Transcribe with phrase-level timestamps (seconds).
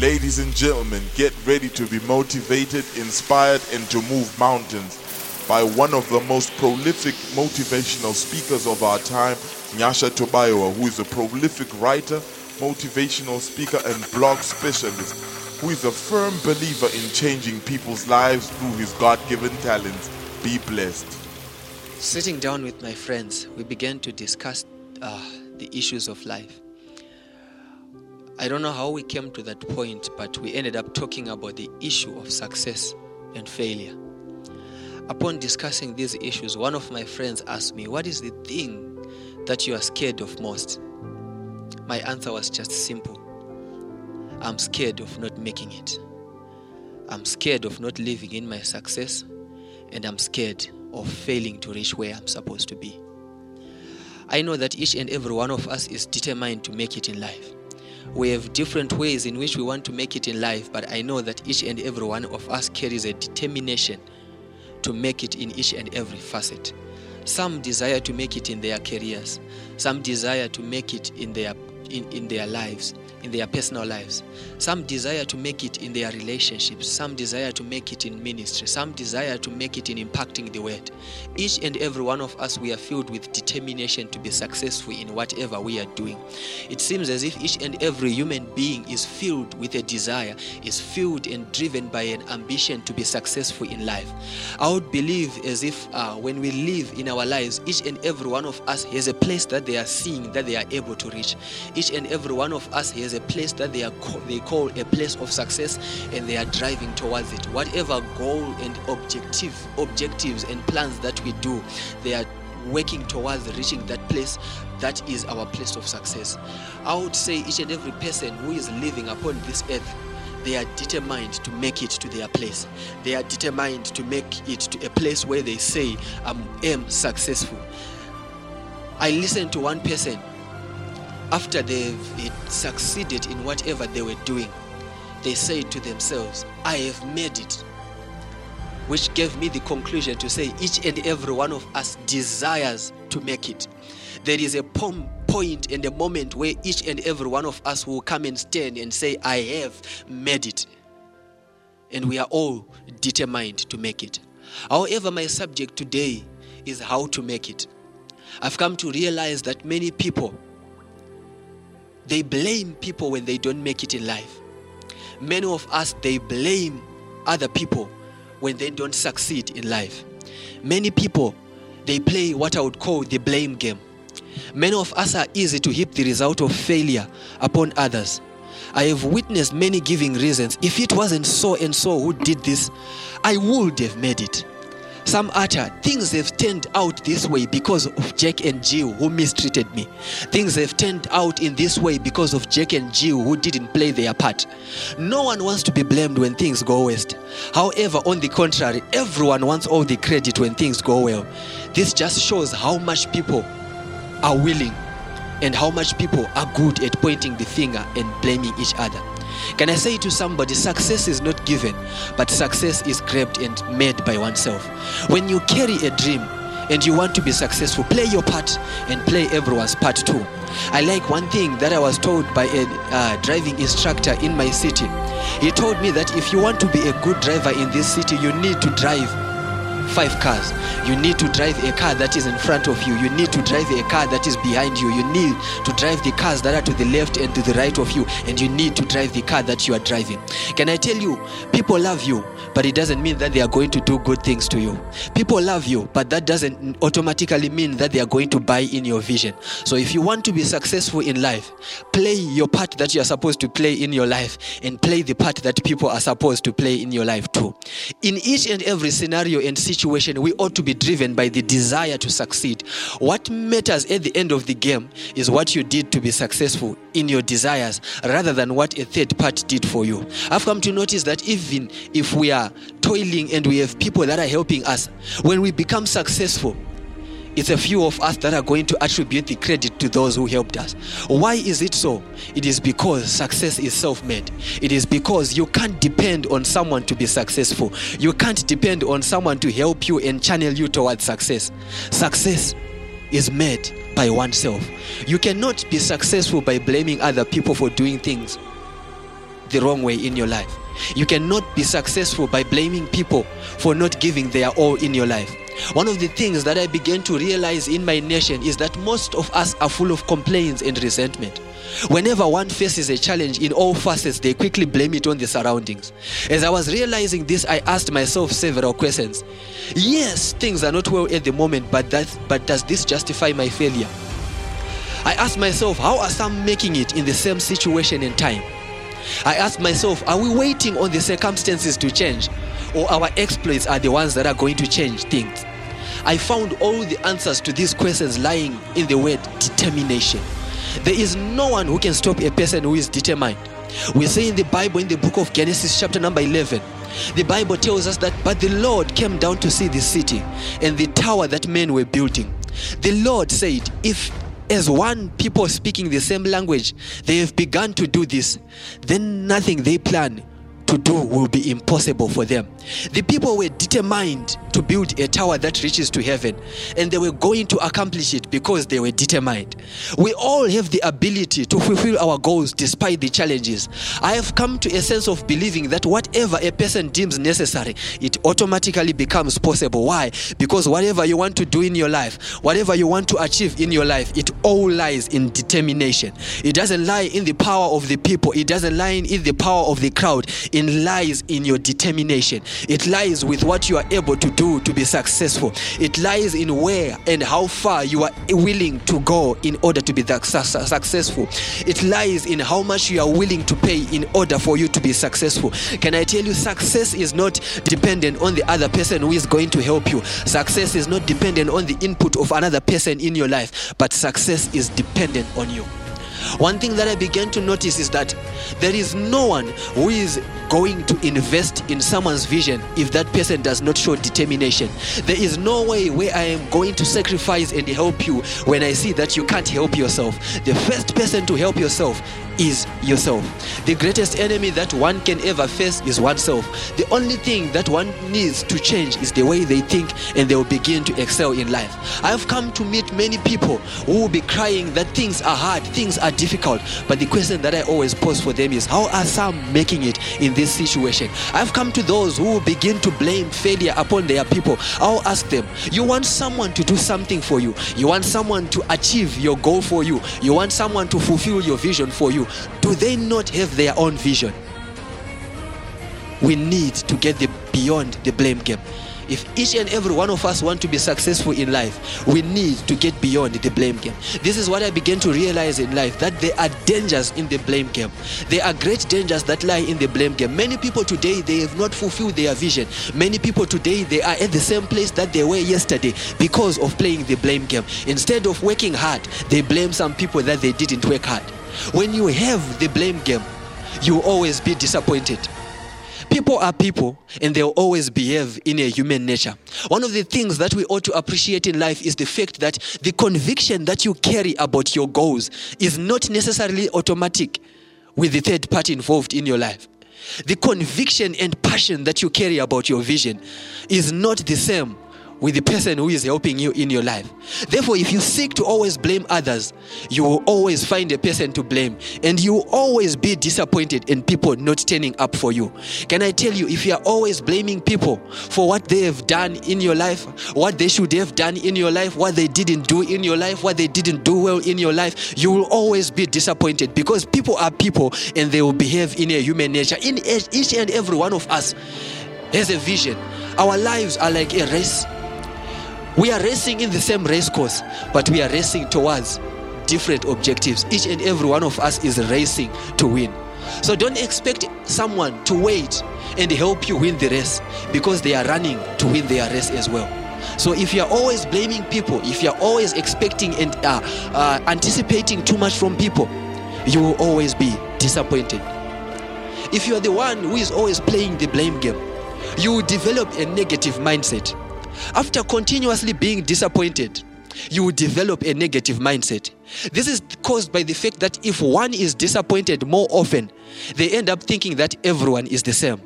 [0.00, 4.96] Ladies and gentlemen, get ready to be motivated, inspired, and to move mountains
[5.48, 9.34] by one of the most prolific motivational speakers of our time,
[9.74, 12.20] Nyasha Tobayo, who is a prolific writer,
[12.60, 18.76] motivational speaker, and blog specialist, who is a firm believer in changing people's lives through
[18.76, 20.08] his God given talents.
[20.44, 21.10] Be blessed.
[21.98, 24.64] Sitting down with my friends, we began to discuss
[25.02, 25.20] uh,
[25.56, 26.60] the issues of life.
[28.40, 31.56] I don't know how we came to that point, but we ended up talking about
[31.56, 32.94] the issue of success
[33.34, 33.96] and failure.
[35.08, 38.96] Upon discussing these issues, one of my friends asked me, What is the thing
[39.46, 40.80] that you are scared of most?
[41.88, 43.18] My answer was just simple
[44.40, 45.98] I'm scared of not making it.
[47.08, 49.24] I'm scared of not living in my success,
[49.90, 53.00] and I'm scared of failing to reach where I'm supposed to be.
[54.28, 57.18] I know that each and every one of us is determined to make it in
[57.18, 57.54] life.
[58.14, 61.02] We have different ways in which we want to make it in life, but I
[61.02, 64.00] know that each and every one of us carries a determination
[64.82, 66.72] to make it in each and every facet.
[67.24, 69.40] Some desire to make it in their careers,
[69.76, 71.54] some desire to make it in their
[71.90, 74.22] in, in their lives, in their personal lives.
[74.58, 76.88] Some desire to make it in their relationships.
[76.88, 78.66] Some desire to make it in ministry.
[78.66, 80.90] Some desire to make it in impacting the world.
[81.36, 85.14] Each and every one of us, we are filled with determination to be successful in
[85.14, 86.18] whatever we are doing.
[86.70, 90.80] It seems as if each and every human being is filled with a desire, is
[90.80, 94.10] filled and driven by an ambition to be successful in life.
[94.58, 98.28] I would believe as if uh, when we live in our lives, each and every
[98.28, 101.10] one of us has a place that they are seeing that they are able to
[101.10, 101.36] reach.
[101.74, 103.92] Each and every one of us has a place that they are
[104.26, 105.78] they call a place of success,
[106.12, 107.46] and they are driving towards it.
[107.46, 111.62] Whatever goal and objective objectives and plans that we do,
[112.02, 112.24] they are
[112.66, 114.38] working towards reaching that place
[114.80, 116.36] that is our place of success.
[116.84, 119.94] I would say each and every person who is living upon this earth
[120.44, 122.66] they are determined to make it to their place.
[123.02, 127.58] They are determined to make it to a place where they say, I am successful.
[128.98, 130.18] I listened to one person
[131.32, 134.50] after they've succeeded in whatever they were doing.
[135.22, 137.64] They said to themselves, I have made it.
[138.86, 143.20] Which gave me the conclusion to say each and every one of us desires to
[143.20, 143.68] make it.
[144.24, 148.00] There is a point and a moment where each and every one of us will
[148.00, 150.66] come and stand and say, I have made it.
[151.90, 152.66] And we are all
[153.00, 154.20] determined to make it.
[154.70, 156.24] However, my subject today
[156.64, 157.66] is how to make it.
[158.40, 160.34] I've come to realize that many people
[162.08, 164.40] they blame people when they don't make it in life.
[165.20, 166.82] Many of us they blame
[167.26, 167.88] other people
[168.40, 170.04] when they don't succeed in life.
[170.62, 171.34] Many people
[171.86, 173.78] they play what I would call the blame game.
[174.54, 177.06] Many of us are easy to heap the result of failure
[177.40, 178.20] upon others.
[178.74, 180.58] I have witnessed many giving reasons.
[180.62, 182.70] If it wasn't so and so who did this,
[183.24, 184.44] I would have made it.
[185.08, 189.74] Some utter things have turned out this way because of Jack and Jill who mistreated
[189.74, 189.88] me.
[190.02, 193.90] Things have turned out in this way because of Jack and Jill who didn't play
[193.90, 194.44] their part.
[194.98, 197.16] No one wants to be blamed when things go west.
[197.54, 201.26] However, on the contrary, everyone wants all the credit when things go well.
[201.72, 203.46] This just shows how much people
[204.22, 204.74] are willing
[205.40, 209.00] and how much people are good at pointing the finger and blaming each other.
[209.56, 211.74] Can I say to somebody, success is not given,
[212.16, 214.64] but success is grabbed and made by oneself.
[215.10, 216.20] When you carry a dream
[216.70, 220.24] and you want to be successful, play your part and play everyone's part too.
[220.72, 224.50] I like one thing that I was told by a uh, driving instructor in my
[224.50, 224.86] city.
[225.40, 228.16] He told me that if you want to be a good driver in this city,
[228.16, 229.27] you need to drive
[229.88, 230.52] five cars.
[230.88, 232.94] You need to drive a car that is in front of you.
[232.96, 234.90] You need to drive a car that is behind you.
[234.92, 237.76] You need to drive the cars that are to the left and to the right
[237.78, 238.04] of you.
[238.26, 240.20] And you need to drive the car that you are driving.
[240.56, 241.20] Can I tell you,
[241.52, 244.48] people love you, but it doesn't mean that they are going to do good things
[244.48, 244.78] to you.
[245.14, 248.84] People love you, but that doesn't automatically mean that they are going to buy in
[248.84, 249.34] your vision.
[249.64, 251.52] So if you want to be successful in life,
[251.92, 255.14] play your part that you are supposed to play in your life and play the
[255.14, 257.54] part that people are supposed to play in your life too.
[258.02, 261.96] In each and every scenario and situation, we ought to be driven by the desire
[261.98, 262.62] to succeed.
[262.98, 266.76] What matters at the end of the game is what you did to be successful
[266.94, 270.06] in your desires rather than what a third party did for you.
[270.30, 274.18] I've come to notice that even if we are toiling and we have people that
[274.18, 274.86] are helping us,
[275.22, 276.56] when we become successful,
[277.38, 280.26] it's a few of us that are going to attribute the credit to those who
[280.26, 280.72] helped us.
[281.06, 282.02] Why is it so?
[282.34, 284.28] It is because success is self made.
[284.60, 287.72] It is because you can't depend on someone to be successful.
[288.00, 291.52] You can't depend on someone to help you and channel you towards success.
[291.92, 292.56] Success
[293.12, 294.68] is made by oneself.
[295.06, 298.36] You cannot be successful by blaming other people for doing things
[299.50, 300.52] the wrong way in your life.
[300.96, 303.22] You cannot be successful by blaming people
[303.58, 305.32] for not giving their all in your life.
[305.72, 309.14] One of the things that I began to realize in my nation is that most
[309.14, 311.38] of us are full of complaints and resentment.
[311.88, 315.92] Whenever one faces a challenge in all facets, they quickly blame it on the surroundings.
[316.30, 319.22] As I was realizing this, I asked myself several questions.
[319.74, 323.48] Yes, things are not well at the moment, but that but does this justify my
[323.48, 323.88] failure?
[325.04, 328.42] I asked myself, how are some making it in the same situation and time?
[329.24, 332.28] I asked myself, are we waiting on the circumstances to change,
[332.74, 335.44] or our exploits are the ones that are going to change things?
[336.04, 340.20] I found all the answers to these questions lying in the word determination.
[340.84, 343.38] There is no one who can stop a person who is determined.
[343.94, 346.60] We say in the Bible, in the book of Genesis, chapter number 11,
[347.14, 350.22] the Bible tells us that, but the Lord came down to see the city
[350.62, 352.32] and the tower that men were building.
[352.80, 354.10] The Lord said, if
[354.50, 356.74] as one people speaking the same language,
[357.04, 358.38] they have begun to do this,
[358.80, 360.22] then nothing they plan
[360.68, 362.46] to do will be impossible for them.
[362.92, 366.36] The people were determined to build a tower that reaches to heaven,
[366.76, 369.56] and they were going to accomplish it because they were determined.
[369.96, 373.68] We all have the ability to fulfill our goals despite the challenges.
[374.02, 377.74] I have come to a sense of believing that whatever a person deems necessary,
[378.24, 379.84] automatically becomes possible.
[379.84, 380.10] Why?
[380.38, 383.72] Because whatever you want to do in your life, whatever you want to achieve in
[383.72, 386.12] your life, it all lies in determination.
[386.44, 389.66] It doesn't lie in the power of the people, it doesn't lie in the power
[389.66, 390.26] of the crowd.
[390.52, 392.42] It lies in your determination.
[392.68, 395.52] It lies with what you are able to do to be successful.
[395.80, 399.92] It lies in where and how far you are willing to go in order to
[399.92, 401.28] be successful.
[401.66, 404.80] It lies in how much you are willing to pay in order for you to
[404.80, 405.50] be successful.
[405.80, 409.50] Can I tell you, success is not dependent on the other person who is going
[409.50, 410.02] to help you.
[410.04, 414.52] Success is not dependent on the input of another person in your life, but success
[414.54, 415.64] is dependent on you.
[416.38, 418.14] One thing that I began to notice is that
[418.58, 423.42] there is no one who is going to invest in someone's vision if that person
[423.42, 424.68] does not show determination.
[425.04, 428.72] There is no way where I am going to sacrifice and help you when I
[428.72, 430.18] see that you can't help yourself.
[430.44, 432.02] The first person to help yourself
[432.38, 433.24] is yourself.
[433.66, 436.46] The greatest enemy that one can ever face is oneself.
[436.76, 440.36] The only thing that one needs to change is the way they think and they
[440.36, 441.74] will begin to excel in life.
[442.04, 445.62] I have come to meet many people who will be crying that things are hard,
[445.64, 446.62] things are difficult.
[446.86, 449.98] But the question that I always pose for them is how are some making it
[450.20, 451.10] in this situation?
[451.34, 454.56] I've come to those who begin to blame failure upon their people.
[454.78, 458.62] I'll ask them, you want someone to do something for you, you want someone to
[458.72, 462.26] achieve your goal for you, you want someone to fulfill your vision for you.
[462.60, 464.32] Do they not have their own vision?
[466.20, 468.58] We need to get the, beyond the blame game.
[469.08, 472.58] If each and every one of us want to be successful in life, we need
[472.68, 473.94] to get beyond the blame game.
[474.22, 477.38] This is what I began to realize in life that there are dangers in the
[477.38, 477.90] blame game.
[478.28, 480.36] There are great dangers that lie in the blame game.
[480.36, 482.68] Many people today they have not fulfilled their vision.
[482.94, 486.76] Many people today they are at the same place that they were yesterday because of
[486.76, 487.64] playing the blame game.
[487.86, 491.22] Instead of working hard, they blame some people that they didn't work hard.
[491.72, 493.22] When you have the blame game,
[493.82, 495.18] you will always be disappointed.
[496.10, 499.34] People are people and they'll always behave in a human nature.
[499.68, 502.58] One of the things that we ought to appreciate in life is the fact that
[502.82, 507.40] the conviction that you carry about your goals is not necessarily automatic
[507.94, 509.68] with the third party involved in your life.
[510.24, 513.20] The conviction and passion that you carry about your vision
[513.68, 514.76] is not the same
[515.20, 517.10] with the person who is helping you in your life.
[517.48, 519.52] Therefore, if you seek to always blame others,
[519.90, 524.02] you will always find a person to blame and you will always be disappointed in
[524.02, 525.52] people not turning up for you.
[525.88, 529.36] Can I tell you, if you are always blaming people for what they have done
[529.36, 532.82] in your life, what they should have done in your life, what they didn't do
[532.82, 536.06] in your life, what they didn't do well in your life, you will always be
[536.06, 539.76] disappointed because people are people and they will behave in a human nature.
[539.82, 541.54] In each and every one of us
[542.32, 542.96] has a vision.
[543.38, 544.84] Our lives are like a race
[545.96, 549.18] we are racing in the same race course, but we are racing towards
[549.66, 550.64] different objectives.
[550.70, 553.12] Each and every one of us is racing to win.
[553.62, 555.82] So don't expect someone to wait
[556.16, 557.40] and help you win the race
[557.72, 559.86] because they are running to win their race as well.
[560.38, 563.80] So if you're always blaming people, if you're always expecting and uh,
[564.14, 566.08] uh, anticipating too much from people,
[566.66, 568.40] you will always be disappointed.
[569.52, 571.78] If you are the one who is always playing the blame game,
[572.36, 574.34] you will develop a negative mindset.
[574.94, 577.02] After continuously being disappointed,
[577.50, 579.30] you will develop a negative mindset.
[579.72, 583.30] This is caused by the fact that if one is disappointed more often,
[583.76, 585.80] they end up thinking that everyone is the same.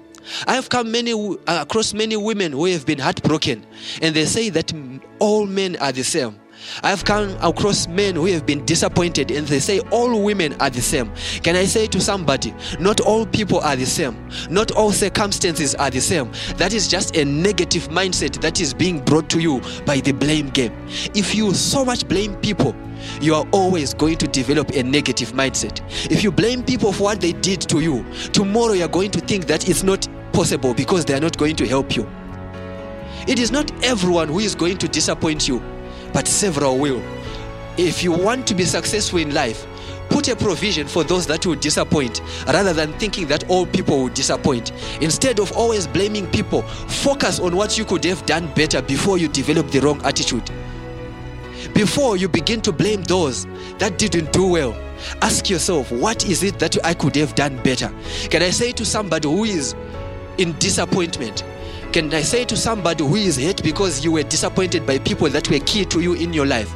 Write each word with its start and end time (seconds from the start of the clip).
I 0.47 0.55
have 0.55 0.69
come 0.69 0.91
many 0.93 1.13
uh, 1.13 1.37
across 1.47 1.93
many 1.95 2.17
women 2.17 2.53
who 2.53 2.67
have 2.67 2.87
been 2.87 2.99
heartbroken, 2.99 3.67
and 4.01 4.15
they 4.15 4.25
say 4.25 4.51
that 4.51 4.73
all 5.19 5.47
men 5.47 5.77
are 5.77 5.93
the 5.93 6.05
same. 6.05 6.39
I've 6.83 7.05
come 7.05 7.37
across 7.43 7.87
men 7.87 8.15
who 8.15 8.27
have 8.27 8.47
been 8.47 8.65
disappointed 8.65 9.31
and 9.31 9.47
they 9.47 9.61
say 9.61 9.81
all 9.91 10.23
women 10.23 10.55
are 10.61 10.71
the 10.71 10.81
same. 10.81 11.13
Can 11.43 11.57
I 11.57 11.65
say 11.65 11.87
to 11.89 12.01
somebody, 12.01 12.55
not 12.79 13.01
all 13.01 13.27
people 13.27 13.61
are 13.61 13.77
the 13.77 13.87
same, 13.87 14.17
not 14.51 14.73
all 14.73 14.93
circumstances 14.93 15.75
are 15.75 15.91
the 15.91 16.01
same. 16.01 16.31
That 16.57 16.73
is 16.73 16.89
just 16.89 17.17
a 17.17 17.25
negative 17.25 17.89
mindset 17.89 18.41
that 18.41 18.61
is 18.61 18.75
being 18.75 19.01
brought 19.05 19.29
to 19.31 19.41
you 19.41 19.61
by 19.85 20.01
the 20.01 20.13
blame 20.13 20.51
game. 20.51 20.73
If 21.15 21.35
you 21.35 21.55
so 21.55 21.85
much 21.85 22.07
blame 22.09 22.35
people, 22.37 22.75
you 23.21 23.35
are 23.35 23.47
always 23.53 23.95
going 23.95 24.19
to 24.19 24.29
develop 24.29 24.71
a 24.71 24.83
negative 24.83 25.33
mindset. 25.33 25.81
If 26.11 26.23
you 26.23 26.31
blame 26.31 26.63
people 26.63 26.93
for 26.93 27.05
what 27.05 27.21
they 27.21 27.33
did 27.33 27.61
to 27.63 27.81
you, 27.81 28.05
tomorrow 28.33 28.73
you're 28.73 28.89
going 28.89 29.11
to 29.13 29.21
think 29.21 29.47
that 29.47 29.69
it's 29.69 29.83
not 29.83 30.07
possible 30.33 30.75
because 30.75 31.05
they 31.05 31.15
are 31.15 31.21
not 31.21 31.37
going 31.37 31.57
to 31.57 31.67
help 31.67 31.97
you. 31.97 32.09
It 33.29 33.39
is 33.39 33.53
not 33.53 33.71
everyone 33.85 34.29
who 34.29 34.41
is 34.41 34.55
going 34.55 34.79
to 34.79 34.89
disappoint 34.89 35.47
you, 35.47 35.61
but 36.13 36.29
several 36.29 36.79
will. 36.79 37.03
If 37.77 38.03
you 38.03 38.13
want 38.13 38.47
to 38.49 38.55
be 38.55 38.65
successful 38.65 39.19
in 39.19 39.33
life, 39.33 39.67
put 40.11 40.29
a 40.29 40.37
provision 40.37 40.87
for 40.87 41.05
those 41.05 41.27
that 41.27 41.47
will 41.47 41.55
disappoint 41.55 42.21
rather 42.47 42.75
than 42.75 42.93
thinking 42.99 43.27
that 43.29 43.49
all 43.49 43.65
people 43.65 44.03
will 44.03 44.09
disappoint. 44.09 44.73
Instead 45.01 45.41
of 45.41 45.51
always 45.53 45.87
blaming 45.87 46.27
people, 46.29 46.63
focus 46.63 47.41
on 47.41 47.57
what 47.57 47.79
you 47.79 47.85
could 47.85 48.05
have 48.05 48.25
done 48.27 48.53
better 48.55 48.83
before 48.83 49.17
you 49.17 49.29
develop 49.29 49.71
the 49.71 49.81
wrong 49.81 50.01
attitude. 50.05 50.51
Before 51.75 52.17
you 52.19 52.29
begin 52.29 52.61
to 52.63 52.73
blame 52.73 53.03
those 53.05 53.47
that 53.79 53.97
didn't 53.97 54.33
do 54.33 54.47
well, 54.47 54.77
ask 55.23 55.49
yourself, 55.49 55.91
what 55.91 56.27
is 56.27 56.43
it 56.43 56.59
that 56.59 56.77
I 56.85 56.93
could 56.93 57.17
have 57.17 57.35
done 57.35 57.57
better? 57.63 57.91
Can 58.29 58.43
I 58.43 58.51
say 58.51 58.73
to 58.73 58.85
somebody 58.85 59.29
who 59.29 59.45
is 59.45 59.75
in 60.39 60.53
disappointment, 60.59 61.45
can 61.93 62.13
I 62.15 62.23
say 62.23 62.45
to 62.47 62.57
somebody 62.57 63.05
who 63.05 63.17
is 63.17 63.37
hurt 63.37 63.63
because 63.63 64.05
you 64.05 64.13
were 64.13 64.23
disappointed 64.23 64.87
by 64.87 64.99
people 64.99 65.29
that 65.29 65.51
were 65.51 65.59
key 65.61 65.85
to 65.87 66.01
you 66.01 66.15
in 66.15 66.33
your 66.33 66.47
life? 66.47 66.73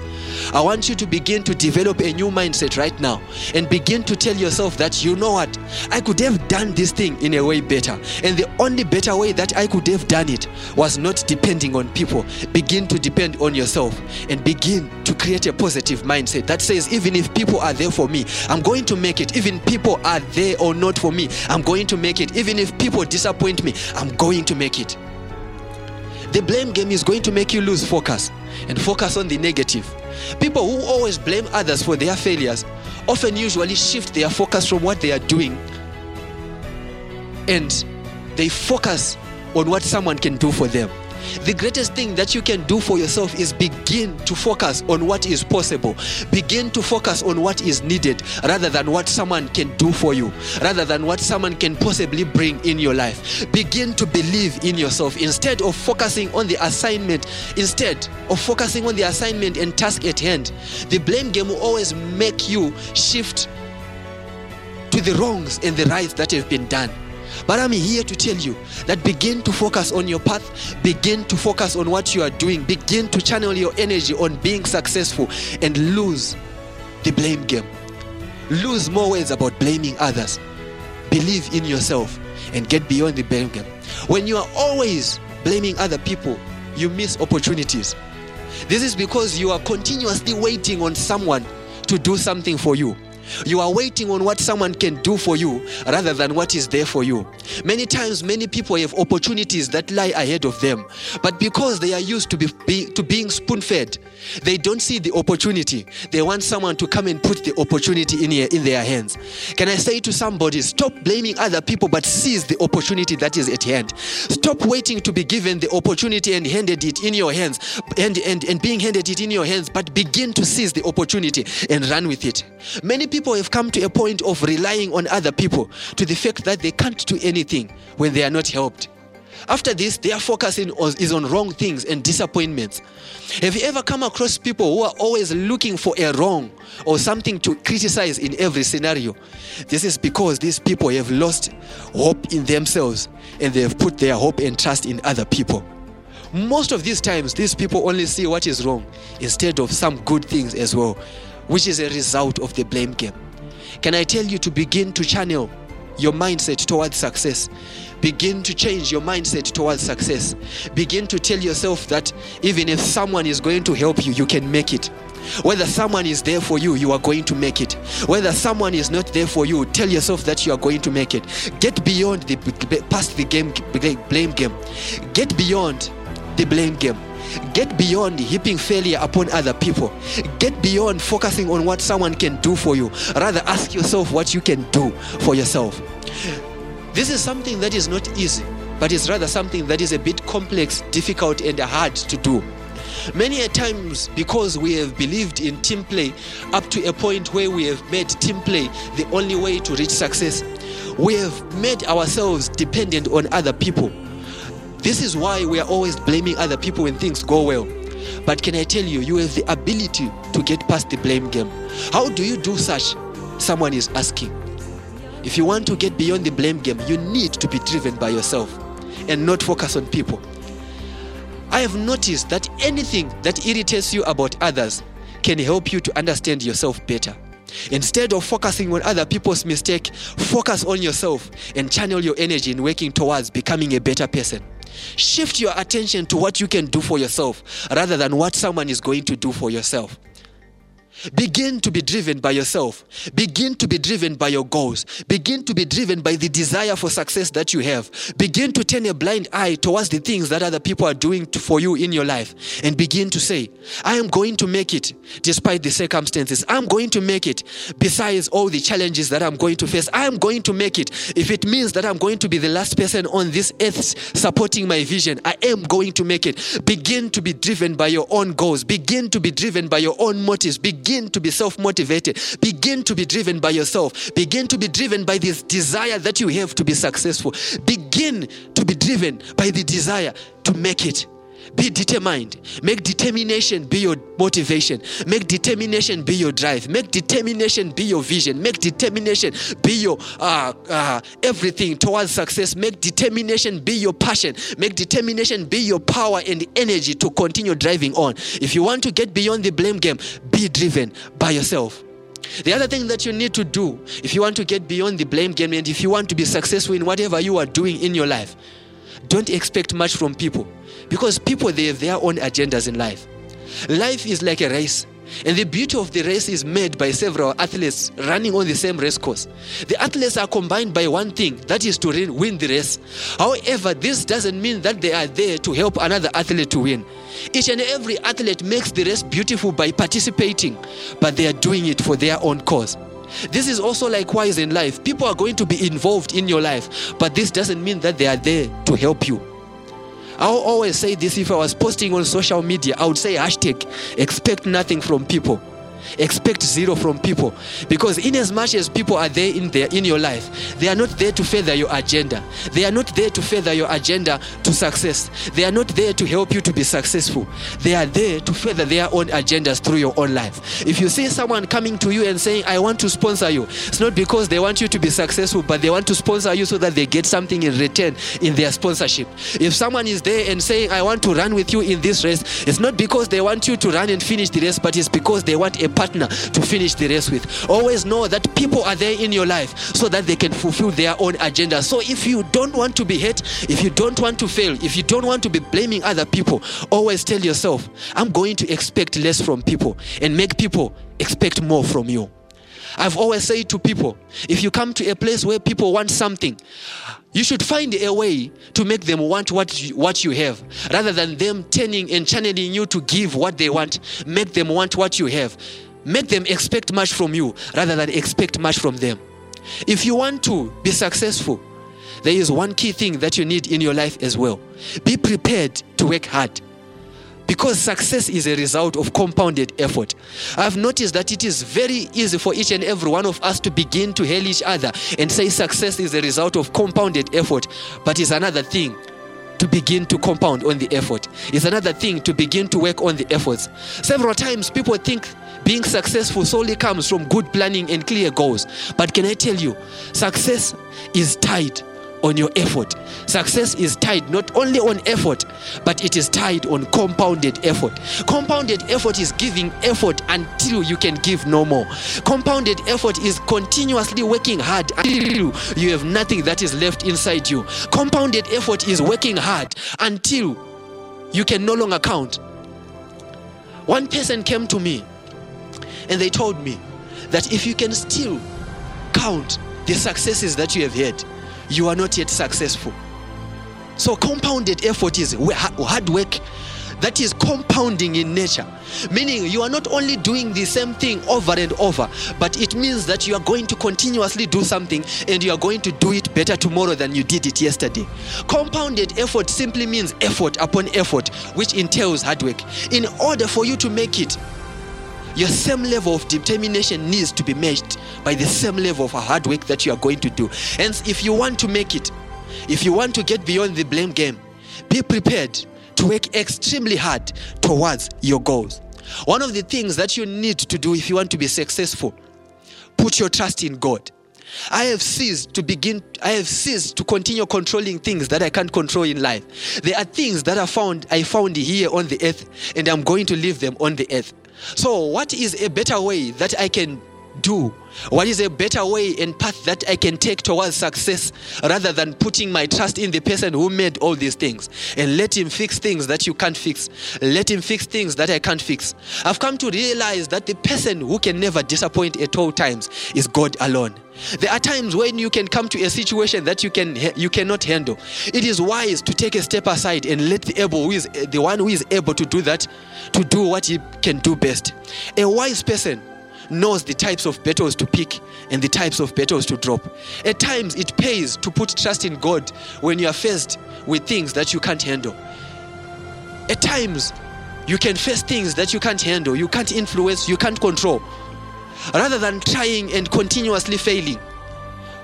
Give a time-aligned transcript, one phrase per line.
[0.52, 3.20] I want you to begin to develop a new mindset right now
[3.54, 5.58] and begin to tell yourself that you know what,
[5.90, 7.92] I could have done this thing in a way better.
[8.22, 11.88] And the only better way that I could have done it was not depending on
[11.92, 12.24] people.
[12.52, 14.00] Begin to depend on yourself
[14.30, 18.08] and begin to create a positive mindset that says, even if people are there for
[18.08, 19.36] me, I'm going to make it.
[19.36, 22.36] Even if people are there or not for me, I'm going to make it.
[22.36, 24.96] Even if people disappoint me, I'm going to make it.
[26.32, 28.30] The blame game is going to make you lose focus
[28.68, 29.86] and focus on the negative.
[30.40, 32.64] People who always blame others for their failures
[33.08, 35.56] often usually shift their focus from what they are doing
[37.48, 37.84] and
[38.36, 39.16] they focus
[39.54, 40.90] on what someone can do for them.
[41.44, 45.26] The greatest thing that you can do for yourself is begin to focus on what
[45.26, 45.96] is possible.
[46.30, 50.32] Begin to focus on what is needed rather than what someone can do for you,
[50.62, 53.50] rather than what someone can possibly bring in your life.
[53.52, 58.96] Begin to believe in yourself instead of focusing on the assignment, instead of focusing on
[58.96, 60.52] the assignment and task at hand.
[60.88, 63.48] The blame game will always make you shift
[64.90, 66.90] to the wrongs and the rights that have been done.
[67.46, 71.36] But I'm here to tell you that begin to focus on your path, begin to
[71.36, 75.28] focus on what you are doing, begin to channel your energy on being successful
[75.62, 76.36] and lose
[77.02, 77.66] the blame game.
[78.50, 80.38] Lose more words about blaming others.
[81.10, 82.18] Believe in yourself
[82.52, 83.64] and get beyond the blame game.
[84.06, 86.38] When you are always blaming other people,
[86.76, 87.94] you miss opportunities.
[88.68, 91.44] This is because you are continuously waiting on someone
[91.86, 92.96] to do something for you.
[93.44, 96.86] You are waiting on what someone can do for you rather than what is there
[96.86, 97.26] for you.
[97.64, 100.84] Many times, many people have opportunities that lie ahead of them,
[101.22, 103.98] but because they are used to, be, be to being spoon fed,
[104.42, 105.86] they don't see the opportunity.
[106.10, 109.16] They want someone to come and put the opportunity in, here, in their hands.
[109.56, 113.48] Can I say to somebody, stop blaming other people but seize the opportunity that is
[113.48, 113.92] at hand?
[113.96, 118.44] Stop waiting to be given the opportunity and handed it in your hands and, and,
[118.44, 122.08] and being handed it in your hands, but begin to seize the opportunity and run
[122.08, 122.44] with it.
[122.82, 126.44] Many people have come to a point of relying on other people to the fact
[126.44, 128.88] that they can't do anything when they are not helped.
[129.48, 132.82] After this, their focus is on wrong things and disappointments.
[133.40, 136.50] Have you ever come across people who are always looking for a wrong
[136.84, 139.16] or something to criticize in every scenario?
[139.66, 141.54] This is because these people have lost
[141.94, 143.08] hope in themselves
[143.40, 145.64] and they have put their hope and trust in other people.
[146.34, 148.84] Most of these times, these people only see what is wrong
[149.20, 150.98] instead of some good things as well,
[151.48, 153.12] which is a result of the blame game.
[153.82, 155.50] Can I tell you to begin to channel
[155.98, 157.48] your mindset towards success?
[158.00, 160.34] Begin to change your mindset towards success.
[160.74, 162.12] Begin to tell yourself that
[162.42, 164.86] even if someone is going to help you, you can make it.
[165.42, 167.72] Whether someone is there for you, you are going to make it.
[168.06, 171.14] Whether someone is not there for you, tell yourself that you are going to make
[171.14, 171.24] it.
[171.58, 172.36] Get beyond the
[172.90, 173.52] past the game
[174.08, 174.54] blame game.
[175.14, 175.90] Get beyond
[176.36, 176.96] the blame game.
[177.54, 179.92] Get beyond heaping failure upon other people.
[180.38, 182.90] Get beyond focusing on what someone can do for you.
[183.14, 184.90] Rather, ask yourself what you can do
[185.20, 185.80] for yourself.
[186.92, 188.44] This is something that is not easy,
[188.80, 192.42] but it's rather something that is a bit complex, difficult, and hard to do.
[193.14, 196.12] Many a times, because we have believed in team play
[196.52, 199.90] up to a point where we have made team play the only way to reach
[199.90, 200.42] success,
[200.98, 203.90] we have made ourselves dependent on other people.
[204.78, 207.66] This is why we are always blaming other people when things go well.
[208.24, 211.50] But can I tell you, you have the ability to get past the blame game.
[211.92, 212.94] How do you do such?
[213.38, 214.32] Someone is asking.
[215.24, 218.10] If you want to get beyond the blame game, you need to be driven by
[218.10, 218.56] yourself
[219.08, 220.20] and not focus on people.
[221.50, 224.82] I have noticed that anything that irritates you about others
[225.22, 227.16] can help you to understand yourself better.
[227.70, 232.62] Instead of focusing on other people's mistake, focus on yourself and channel your energy in
[232.62, 234.42] working towards becoming a better person.
[234.96, 238.80] Shift your attention to what you can do for yourself rather than what someone is
[238.80, 239.98] going to do for yourself.
[241.14, 242.84] Begin to be driven by yourself.
[243.14, 244.84] Begin to be driven by your goals.
[245.08, 247.90] Begin to be driven by the desire for success that you have.
[248.16, 251.38] Begin to turn a blind eye towards the things that other people are doing to,
[251.38, 252.64] for you in your life.
[252.64, 253.50] And begin to say,
[253.84, 256.44] I am going to make it despite the circumstances.
[256.48, 257.42] I'm going to make it
[257.78, 259.88] besides all the challenges that I'm going to face.
[259.92, 260.90] I am going to make it.
[261.16, 264.66] If it means that I'm going to be the last person on this earth supporting
[264.66, 266.60] my vision, I am going to make it.
[266.64, 268.64] Begin to be driven by your own goals.
[268.64, 270.56] Begin to be driven by your own motives.
[270.56, 272.18] Begin to be self motivated.
[272.40, 274.14] Begin to be driven by yourself.
[274.14, 277.34] Begin to be driven by this desire that you have to be successful.
[277.64, 280.12] Begin to be driven by the desire
[280.44, 281.06] to make it.
[281.56, 282.36] Be determined.
[282.62, 284.82] Make determination be your motivation.
[285.06, 286.68] Make determination be your drive.
[286.68, 288.40] Make determination be your vision.
[288.40, 289.32] Make determination
[289.62, 292.54] be your uh, uh, everything towards success.
[292.54, 294.36] Make determination be your passion.
[294.58, 298.14] Make determination be your power and energy to continue driving on.
[298.40, 299.98] If you want to get beyond the blame game,
[300.30, 301.82] be driven by yourself.
[302.44, 305.04] The other thing that you need to do if you want to get beyond the
[305.04, 307.94] blame game and if you want to be successful in whatever you are doing in
[307.94, 308.36] your life,
[309.08, 310.46] don't expect much from people
[310.88, 313.06] because people they have their own agendas in life
[313.68, 314.86] life is like a race
[315.24, 318.76] and the beauty of the race is made by several athletes running on the same
[318.76, 319.28] race course.
[319.68, 322.78] The athletes are combined by one thing that is to win the race.
[323.18, 326.84] However, this doesn't mean that they are there to help another athlete to win.
[327.32, 330.56] Each and every athlete makes the race beautiful by participating,
[331.00, 332.76] but they are doing it for their own cause.
[333.30, 334.82] This is also likewise in life.
[334.84, 338.06] People are going to be involved in your life, but this doesn't mean that they
[338.06, 339.20] are there to help you.
[340.18, 343.66] I'll always say this if I was posting on social media, I would say hashtag
[343.98, 345.40] expect nothing from people
[345.98, 347.34] expect zero from people.
[347.68, 350.74] Because in as much as people are there in there in your life they are
[350.74, 352.22] not there to further your agenda.
[352.52, 355.10] They are not there to further your agenda to success.
[355.34, 357.26] They are not there to help you to be successful.
[357.60, 360.66] They are there to further their own agendas through your own life.
[360.66, 363.80] If you see someone coming to you and saying i want to sponsor you it's
[363.80, 366.58] not because they want you to be successful but they want to sponsor you so
[366.58, 369.08] that they get something in return in their sponsorship.
[369.40, 372.46] If someone is there and saying i want to run with you in this race
[372.46, 375.24] it's not because they want you to run and finish the race but it's because
[375.24, 377.48] they want a partner to finish the race with.
[377.48, 380.96] Always know that people are there in your life so that they can fulfill their
[380.98, 381.62] own agenda.
[381.62, 384.76] So if you don't want to be hurt, if you don't want to fail, if
[384.76, 388.96] you don't want to be blaming other people, always tell yourself, I'm going to expect
[388.96, 392.10] less from people and make people expect more from you.
[392.76, 393.96] I've always said to people,
[394.28, 396.38] if you come to a place where people want something,
[397.12, 400.92] you should find a way to make them want what you, what you have rather
[400.92, 403.80] than them turning and channeling you to give what they want.
[404.06, 405.36] Make them want what you have.
[405.84, 408.98] Make them expect much from you rather than expect much from them.
[409.66, 411.40] If you want to be successful,
[412.02, 414.38] there is one key thing that you need in your life as well.
[414.84, 416.40] Be prepared to work hard
[417.26, 419.94] because success is a result of compounded effort.
[420.36, 423.50] I've noticed that it is very easy for each and every one of us to
[423.50, 427.46] begin to hail each other and say success is a result of compounded effort,
[427.84, 428.74] but it's another thing
[429.38, 431.08] to begin to compound on the effort.
[431.32, 433.48] It's another thing to begin to work on the efforts.
[433.86, 435.08] Several times people think
[435.44, 438.46] being successful solely comes from good planning and clear goals.
[438.76, 439.56] But can I tell you,
[439.92, 440.54] success
[440.94, 441.60] is tied
[442.06, 442.74] on your effort.
[443.06, 445.24] Success is tied not only on effort,
[445.64, 447.78] but it is tied on compounded effort.
[448.06, 451.66] Compounded effort is giving effort until you can give no more.
[452.04, 457.44] Compounded effort is continuously working hard until you have nothing that is left inside you.
[457.72, 460.36] Compounded effort is working hard until
[461.12, 462.16] you can no longer count.
[463.66, 464.84] One person came to me
[465.88, 466.58] and they told me
[467.10, 468.20] that if you can still
[468.92, 471.04] count the successes that you have had,
[471.48, 472.72] you are not yet successful.
[473.76, 476.18] So, compounded effort is hard work
[476.80, 478.46] that is compounding in nature.
[478.90, 482.86] Meaning, you are not only doing the same thing over and over, but it means
[482.86, 486.12] that you are going to continuously do something and you are going to do it
[486.14, 487.86] better tomorrow than you did it yesterday.
[488.28, 492.42] Compounded effort simply means effort upon effort, which entails hard work.
[492.72, 494.16] In order for you to make it,
[495.16, 499.26] your same level of determination needs to be matched by the same level of hard
[499.26, 500.28] work that you are going to do.
[500.56, 501.90] Hence, if you want to make it,
[502.48, 504.18] if you want to get beyond the blame game,
[504.68, 505.34] be prepared
[505.76, 508.60] to work extremely hard towards your goals.
[509.04, 511.94] One of the things that you need to do if you want to be successful,
[512.76, 513.90] put your trust in God.
[514.50, 518.52] I have ceased to begin, I have ceased to continue controlling things that I can't
[518.52, 519.62] control in life.
[519.62, 523.06] There are things that I found, I found here on the earth, and I'm going
[523.06, 524.12] to leave them on the earth.
[524.38, 526.80] So, what is a better way that I can
[527.22, 527.48] do?
[527.90, 531.94] What is a better way and path that I can take towards success rather than
[531.94, 535.58] putting my trust in the person who made all these things and let him fix
[535.58, 536.68] things that you can't fix?
[537.02, 538.74] Let him fix things that I can't fix.
[539.04, 543.06] I've come to realize that the person who can never disappoint at all times is
[543.06, 543.74] God alone.
[544.20, 547.44] There are times when you can come to a situation that you can you cannot
[547.44, 547.78] handle.
[548.06, 551.20] It is wise to take a step aside and let the able who is the
[551.20, 552.46] one who is able to do that
[552.92, 554.52] to do what he can do best.
[554.96, 555.80] A wise person
[556.30, 559.76] knows the types of battles to pick and the types of battles to drop.
[560.04, 562.30] At times it pays to put trust in God
[562.60, 564.94] when you are faced with things that you can't handle.
[566.28, 566.92] At times
[567.46, 570.82] you can face things that you can't handle, you can't influence, you can't control.
[571.74, 573.98] Rather than trying and continuously failing,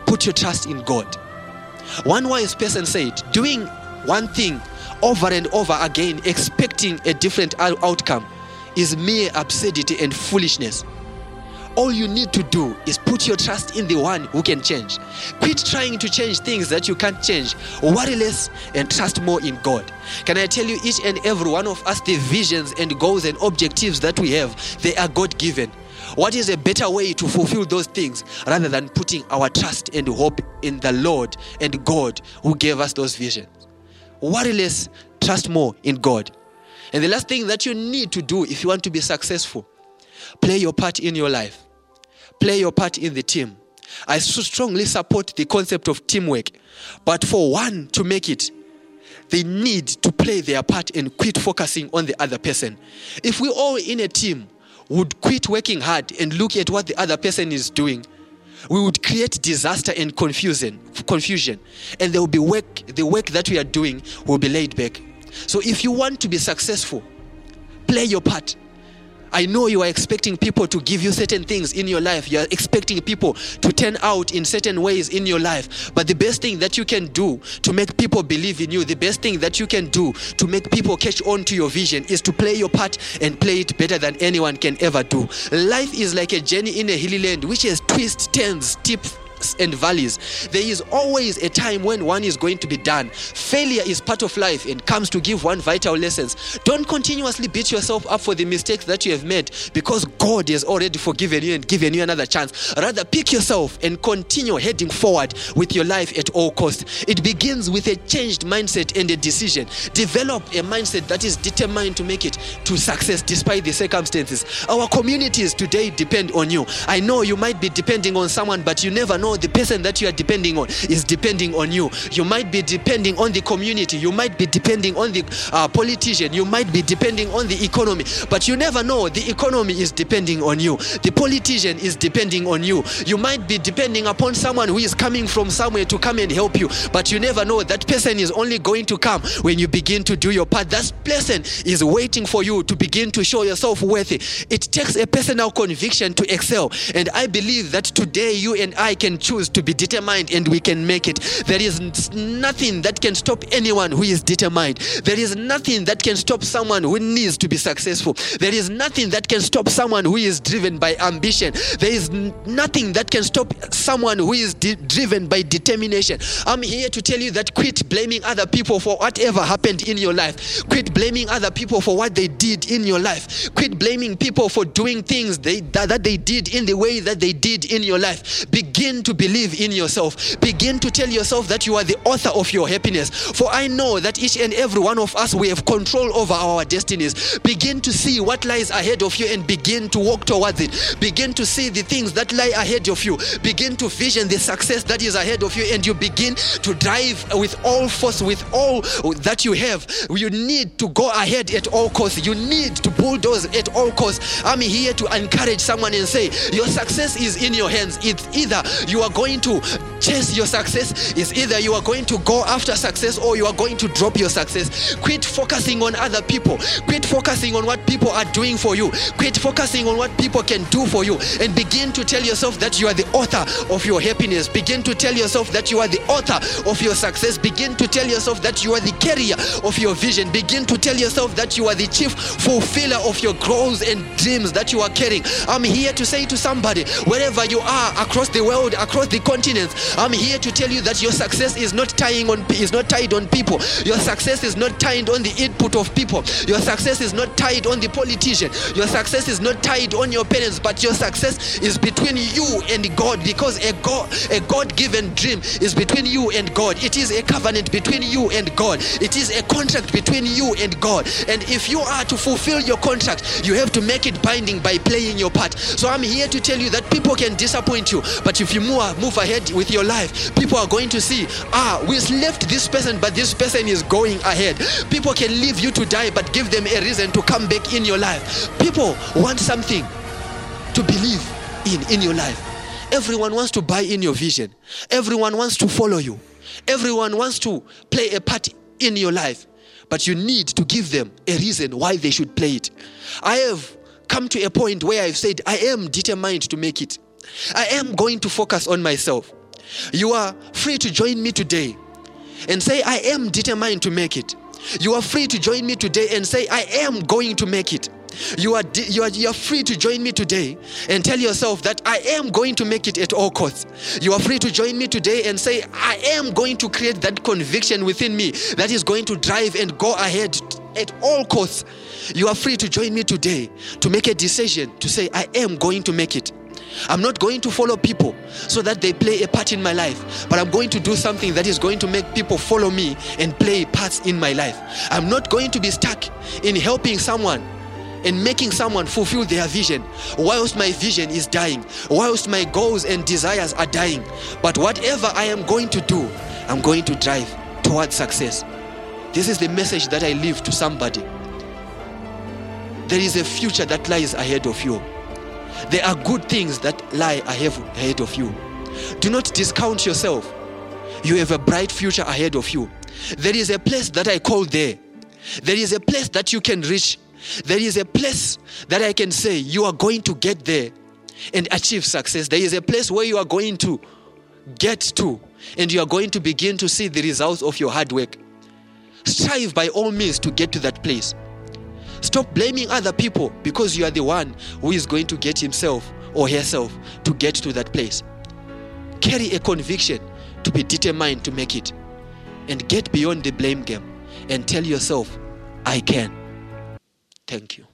[0.06, 1.16] put your trust in God.
[2.04, 3.66] One wise person said, doing
[4.04, 4.60] one thing
[5.02, 8.26] over and over again, expecting a different outcome,
[8.76, 10.84] is mere absurdity and foolishness.
[11.74, 14.98] All you need to do is put your trust in the one who can change.
[15.40, 17.54] Quit trying to change things that you can't change.
[17.82, 19.90] Worry less and trust more in God.
[20.26, 23.38] Can I tell you, each and every one of us, the visions and goals and
[23.42, 25.70] objectives that we have, they are God given.
[26.14, 30.06] What is a better way to fulfill those things rather than putting our trust and
[30.08, 33.48] hope in the Lord and God who gave us those visions?
[34.20, 34.88] Worry less,
[35.20, 36.30] trust more in God.
[36.92, 39.66] And the last thing that you need to do if you want to be successful,
[40.40, 41.64] play your part in your life.
[42.40, 43.56] Play your part in the team.
[44.06, 46.50] I strongly support the concept of teamwork.
[47.04, 48.50] But for one to make it,
[49.28, 52.78] they need to play their part and quit focusing on the other person.
[53.22, 54.48] If we all in a team
[54.92, 58.04] would quit working hard and look at what the other person is doing,
[58.70, 61.58] we would create disaster and confusion confusion.
[61.98, 65.00] And there will be work the work that we are doing will be laid back.
[65.46, 67.02] So if you want to be successful
[67.86, 68.56] play your part
[69.32, 72.30] I know you are expecting people to give you certain things in your life.
[72.30, 75.92] You are expecting people to turn out in certain ways in your life.
[75.94, 78.94] But the best thing that you can do to make people believe in you, the
[78.94, 82.20] best thing that you can do to make people catch on to your vision is
[82.22, 85.28] to play your part and play it better than anyone can ever do.
[85.50, 88.76] Life is like a journey in a hilly land which has twists, turns,
[89.58, 90.48] and valleys.
[90.52, 93.10] There is always a time when one is going to be done.
[93.10, 96.58] Failure is part of life and comes to give one vital lessons.
[96.64, 100.64] Don't continuously beat yourself up for the mistakes that you have made because God has
[100.64, 102.72] already forgiven you and given you another chance.
[102.76, 107.04] Rather, pick yourself and continue heading forward with your life at all costs.
[107.08, 109.66] It begins with a changed mindset and a decision.
[109.94, 114.44] Develop a mindset that is determined to make it to success despite the circumstances.
[114.68, 116.66] Our communities today depend on you.
[116.86, 120.00] I know you might be depending on someone, but you never know the person that
[120.00, 121.90] you are depending on is depending on you.
[122.10, 126.32] You might be depending on the community, you might be depending on the uh, politician,
[126.32, 130.42] you might be depending on the economy, but you never know the economy is depending
[130.42, 130.76] on you.
[131.02, 132.84] The politician is depending on you.
[133.06, 136.58] You might be depending upon someone who is coming from somewhere to come and help
[136.58, 140.04] you, but you never know that person is only going to come when you begin
[140.04, 140.70] to do your part.
[140.70, 144.20] That person is waiting for you to begin to show yourself worthy.
[144.50, 148.94] It takes a personal conviction to excel, and I believe that today you and I
[148.94, 151.20] can choose to be determined and we can make it.
[151.46, 151.80] There is
[152.12, 154.78] nothing that can stop anyone who is determined.
[155.04, 158.16] There is nothing that can stop someone who needs to be successful.
[158.40, 161.54] There is nothing that can stop someone who is driven by ambition.
[161.78, 166.18] There is nothing that can stop someone who is de- driven by determination.
[166.46, 170.12] I'm here to tell you that quit blaming other people for whatever happened in your
[170.12, 170.66] life.
[170.68, 173.54] Quit blaming other people for what they did in your life.
[173.54, 177.20] Quit blaming people for doing things they, that, that they did in the way that
[177.20, 178.50] they did in your life.
[178.50, 180.40] Begin to believe in yourself.
[180.40, 183.10] Begin to tell yourself that you are the author of your happiness.
[183.10, 186.64] For I know that each and every one of us, we have control over our
[186.64, 187.38] destinies.
[187.40, 190.96] Begin to see what lies ahead of you and begin to walk towards it.
[191.00, 193.18] Begin to see the things that lie ahead of you.
[193.42, 197.32] Begin to vision the success that is ahead of you and you begin to drive
[197.34, 198.82] with all force, with all
[199.22, 199.86] that you have.
[200.10, 202.24] You need to go ahead at all costs.
[202.26, 204.42] You need to bulldoze at all costs.
[204.44, 207.98] I'm here to encourage someone and say, Your success is in your hands.
[208.02, 209.60] It's either you are going to
[210.00, 213.52] chase your success, is either you are going to go after success or you are
[213.52, 214.94] going to drop your success.
[214.96, 216.58] Quit focusing on other people.
[216.86, 218.90] Quit focusing on what people are doing for you.
[219.18, 222.80] Quit focusing on what people can do for you and begin to tell yourself that
[222.80, 224.48] you are the author of your happiness.
[224.48, 226.38] Begin to tell yourself that you are the author
[226.68, 227.38] of your success.
[227.38, 230.30] Begin to tell yourself that you are the carrier of your vision.
[230.32, 234.52] Begin to tell yourself that you are the chief fulfiller of your goals and dreams
[234.52, 235.22] that you are carrying.
[235.48, 239.96] I'm here to say to somebody, wherever you are across the world, across the continents.
[239.96, 243.14] I'm here to tell you that your success is not tying on is not tied
[243.14, 243.60] on people.
[243.84, 246.24] Your success is not tied on the input of people.
[246.46, 248.50] Your success is not tied on the politician.
[248.74, 252.94] Your success is not tied on your parents, but your success is between you and
[252.96, 256.82] God because a God a God-given dream is between you and God.
[256.82, 258.80] It is a covenant between you and God.
[259.00, 261.06] It is a contract between you and God.
[261.28, 264.78] And if you are to fulfill your contract, you have to make it binding by
[264.78, 265.54] playing your part.
[265.58, 269.00] So I'm here to tell you that people can disappoint you, but if you move,
[269.00, 272.98] move ahead with your life, people are going to see, ah, we left this person,
[273.00, 274.56] but this person is going ahead.
[274.90, 277.84] People can leave you to die, but give them a reason to come back in
[277.84, 278.48] your life.
[278.58, 279.84] People want something
[280.74, 281.22] to believe
[281.66, 282.48] in in your life.
[282.92, 284.54] Everyone wants to buy in your vision.
[284.90, 286.18] Everyone wants to follow you.
[286.68, 288.48] Everyone wants to play a part
[288.80, 289.46] in your life.
[289.88, 292.70] But you need to give them a reason why they should play it.
[293.22, 293.76] I have
[294.08, 296.98] come to a point where I've said, I am determined to make it.
[297.54, 299.32] I am going to focus on myself.
[299.92, 301.76] You are free to join me today
[302.48, 304.34] and say, I am determined to make it.
[304.80, 307.88] You are free to join me today and say, I am going to make it.
[308.36, 310.58] You are, you, are, you are free to join me today
[310.88, 314.00] and tell yourself that I am going to make it at all costs.
[314.02, 317.24] You are free to join me today and say, I am going to create that
[317.24, 320.38] conviction within me that is going to drive and go ahead
[320.76, 321.64] at all costs.
[322.14, 325.56] You are free to join me today to make a decision to say, I am
[325.56, 326.32] going to make it.
[326.88, 330.26] I'm not going to follow people so that they play a part in my life,
[330.28, 333.38] but I'm going to do something that is going to make people follow me and
[333.38, 334.58] play parts in my life.
[334.90, 336.04] I'm not going to be stuck
[336.44, 337.42] in helping someone
[338.04, 339.82] and making someone fulfill their vision
[340.18, 344.04] whilst my vision is dying, whilst my goals and desires are dying.
[344.42, 346.08] But whatever I am going to do,
[346.48, 347.32] I'm going to drive
[347.62, 348.44] towards success.
[349.12, 351.02] This is the message that I leave to somebody.
[352.88, 354.82] There is a future that lies ahead of you.
[355.70, 358.34] There are good things that lie ahead of you.
[359.00, 360.32] Do not discount yourself.
[361.04, 362.70] You have a bright future ahead of you.
[363.18, 364.78] There is a place that I call there.
[365.42, 366.98] There is a place that you can reach
[367.44, 368.38] there is a place
[368.68, 370.70] that I can say you are going to get there
[371.32, 372.28] and achieve success.
[372.28, 373.80] There is a place where you are going to
[374.58, 375.20] get to
[375.56, 378.16] and you are going to begin to see the results of your hard work.
[379.04, 381.14] Strive by all means to get to that place.
[382.02, 385.90] Stop blaming other people because you are the one who is going to get himself
[386.14, 388.02] or herself to get to that place.
[389.00, 390.00] Carry a conviction
[390.42, 391.72] to be determined to make it
[392.48, 393.88] and get beyond the blame game
[394.28, 395.18] and tell yourself,
[395.64, 396.12] I can.
[397.26, 397.71] Thank you.